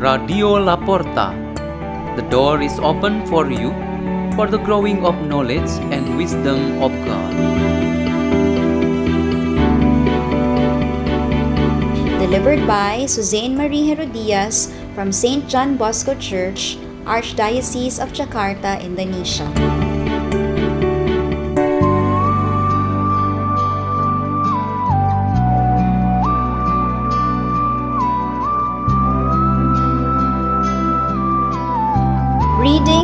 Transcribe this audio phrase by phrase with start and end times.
[0.00, 1.36] Radio La Porta.
[2.16, 3.68] The door is open for you
[4.32, 7.36] for the growing of knowledge and wisdom of God.
[12.16, 15.46] Delivered by Suzanne Marie Gerodias from St.
[15.46, 19.52] John Bosco Church, Archdiocese of Jakarta, Indonesia.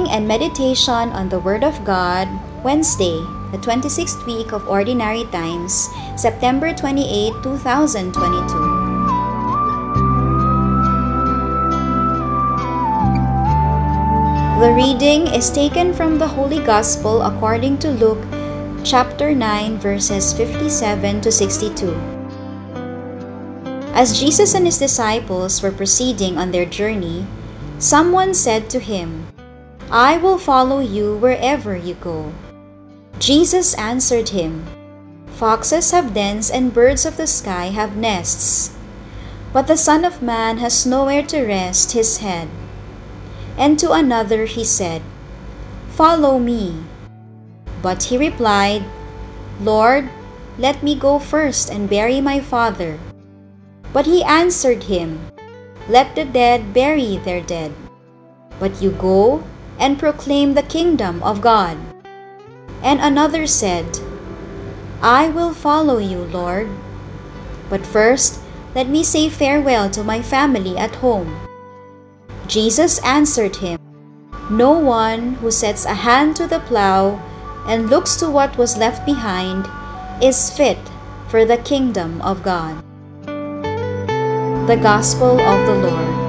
[0.06, 2.30] Reading and meditation on the Word of God,
[2.62, 3.18] Wednesday,
[3.50, 8.14] the 26th week of Ordinary Times, September 28, 2022.
[14.62, 18.22] The reading is taken from the Holy Gospel according to Luke
[18.86, 21.90] chapter 9 verses 57 to 62.
[23.90, 27.26] As Jesus and his disciples were proceeding on their journey,
[27.82, 29.26] someone said to him,
[29.90, 32.32] I will follow you wherever you go.
[33.18, 34.66] Jesus answered him,
[35.38, 38.74] Foxes have dens and birds of the sky have nests,
[39.52, 42.48] but the Son of Man has nowhere to rest his head.
[43.56, 45.02] And to another he said,
[45.94, 46.82] Follow me.
[47.80, 48.82] But he replied,
[49.60, 50.10] Lord,
[50.58, 52.98] let me go first and bury my father.
[53.92, 55.30] But he answered him,
[55.88, 57.72] Let the dead bury their dead.
[58.58, 59.44] But you go
[59.78, 61.78] and proclaim the kingdom of God.
[62.82, 63.98] And another said,
[65.02, 66.68] I will follow you, Lord.
[67.68, 68.40] But first,
[68.74, 71.34] let me say farewell to my family at home.
[72.46, 73.78] Jesus answered him,
[74.50, 77.20] No one who sets a hand to the plow
[77.66, 79.66] and looks to what was left behind
[80.22, 80.78] is fit
[81.28, 82.82] for the kingdom of God.
[84.68, 86.25] The Gospel of the Lord.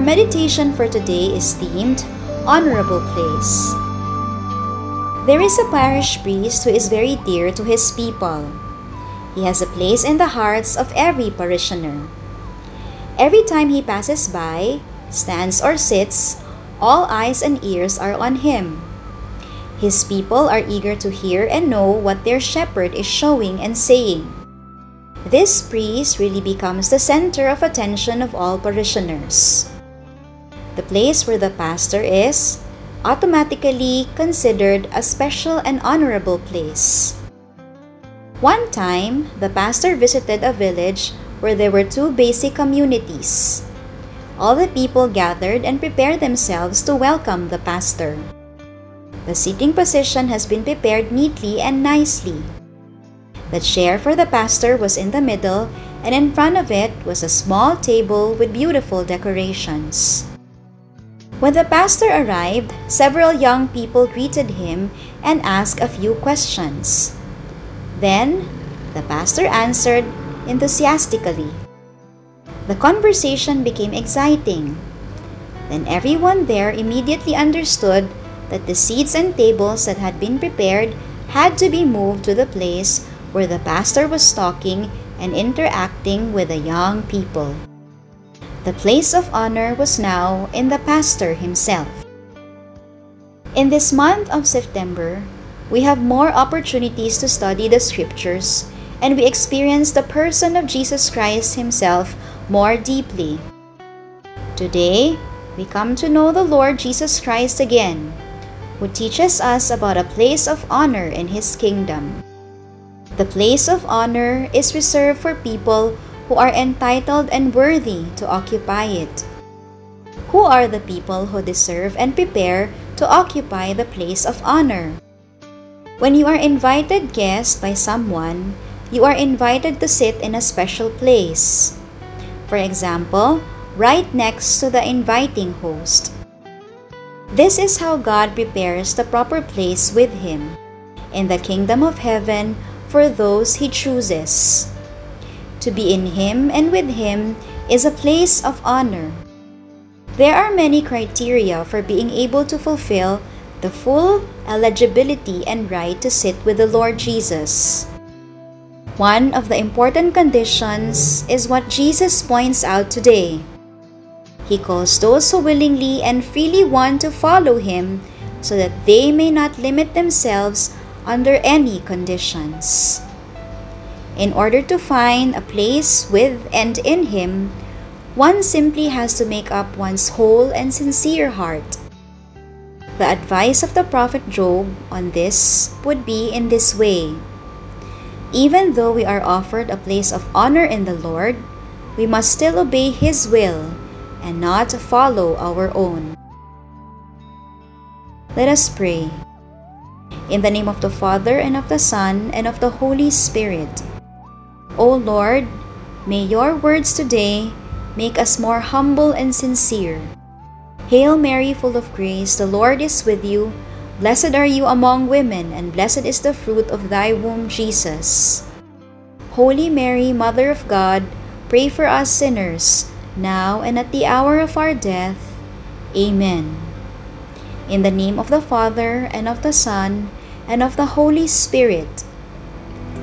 [0.00, 2.00] Our meditation for today is themed
[2.48, 3.68] Honorable Place.
[5.28, 8.48] There is a parish priest who is very dear to his people.
[9.36, 12.08] He has a place in the hearts of every parishioner.
[13.20, 14.80] Every time he passes by,
[15.12, 16.40] stands or sits,
[16.80, 18.80] all eyes and ears are on him.
[19.84, 24.32] His people are eager to hear and know what their shepherd is showing and saying.
[25.28, 29.68] This priest really becomes the center of attention of all parishioners
[30.80, 32.56] the place where the pastor is,
[33.04, 37.20] automatically considered a special and honorable place.
[38.40, 41.12] One time, the pastor visited a village
[41.44, 43.60] where there were two basic communities.
[44.40, 48.16] All the people gathered and prepared themselves to welcome the pastor.
[49.28, 52.40] The seating position has been prepared neatly and nicely.
[53.52, 55.68] The chair for the pastor was in the middle,
[56.00, 60.29] and in front of it was a small table with beautiful decorations.
[61.40, 64.92] When the pastor arrived, several young people greeted him
[65.24, 67.16] and asked a few questions.
[67.98, 68.44] Then,
[68.92, 70.04] the pastor answered
[70.46, 71.48] enthusiastically.
[72.68, 74.76] The conversation became exciting.
[75.70, 78.12] Then everyone there immediately understood
[78.50, 80.92] that the seats and tables that had been prepared
[81.32, 86.48] had to be moved to the place where the pastor was talking and interacting with
[86.48, 87.56] the young people.
[88.64, 91.88] The place of honor was now in the pastor himself.
[93.56, 95.22] In this month of September,
[95.70, 98.68] we have more opportunities to study the scriptures
[99.00, 102.14] and we experience the person of Jesus Christ himself
[102.50, 103.40] more deeply.
[104.56, 105.16] Today,
[105.56, 108.12] we come to know the Lord Jesus Christ again,
[108.78, 112.22] who teaches us about a place of honor in his kingdom.
[113.16, 115.96] The place of honor is reserved for people
[116.30, 119.26] who are entitled and worthy to occupy it.
[120.30, 122.70] Who are the people who deserve and prepare
[123.02, 124.94] to occupy the place of honor?
[125.98, 128.54] When you are invited guest by someone,
[128.94, 131.74] you are invited to sit in a special place.
[132.46, 133.42] For example,
[133.74, 136.14] right next to the inviting host.
[137.34, 140.54] This is how God prepares the proper place with Him
[141.10, 142.54] in the kingdom of heaven
[142.86, 144.69] for those He chooses.
[145.60, 147.36] To be in Him and with Him
[147.68, 149.12] is a place of honor.
[150.16, 153.20] There are many criteria for being able to fulfill
[153.60, 157.84] the full eligibility and right to sit with the Lord Jesus.
[158.96, 163.40] One of the important conditions is what Jesus points out today.
[164.48, 168.00] He calls those who willingly and freely want to follow Him
[168.40, 170.74] so that they may not limit themselves
[171.04, 173.00] under any conditions.
[174.20, 177.48] In order to find a place with and in Him,
[178.12, 181.80] one simply has to make up one's whole and sincere heart.
[183.00, 187.16] The advice of the prophet Job on this would be in this way
[188.28, 191.40] Even though we are offered a place of honor in the Lord,
[191.96, 193.72] we must still obey His will
[194.20, 196.12] and not follow our own.
[198.36, 199.08] Let us pray.
[200.28, 203.80] In the name of the Father, and of the Son, and of the Holy Spirit.
[204.80, 205.44] O Lord,
[206.08, 207.52] may your words today
[208.00, 210.00] make us more humble and sincere.
[210.88, 213.52] Hail Mary, full of grace, the Lord is with you.
[214.00, 218.48] Blessed are you among women, and blessed is the fruit of thy womb, Jesus.
[219.36, 221.04] Holy Mary, Mother of God,
[221.52, 225.36] pray for us sinners, now and at the hour of our death.
[225.92, 226.56] Amen.
[227.68, 230.08] In the name of the Father, and of the Son,
[230.48, 232.02] and of the Holy Spirit.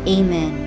[0.10, 0.67] Amen.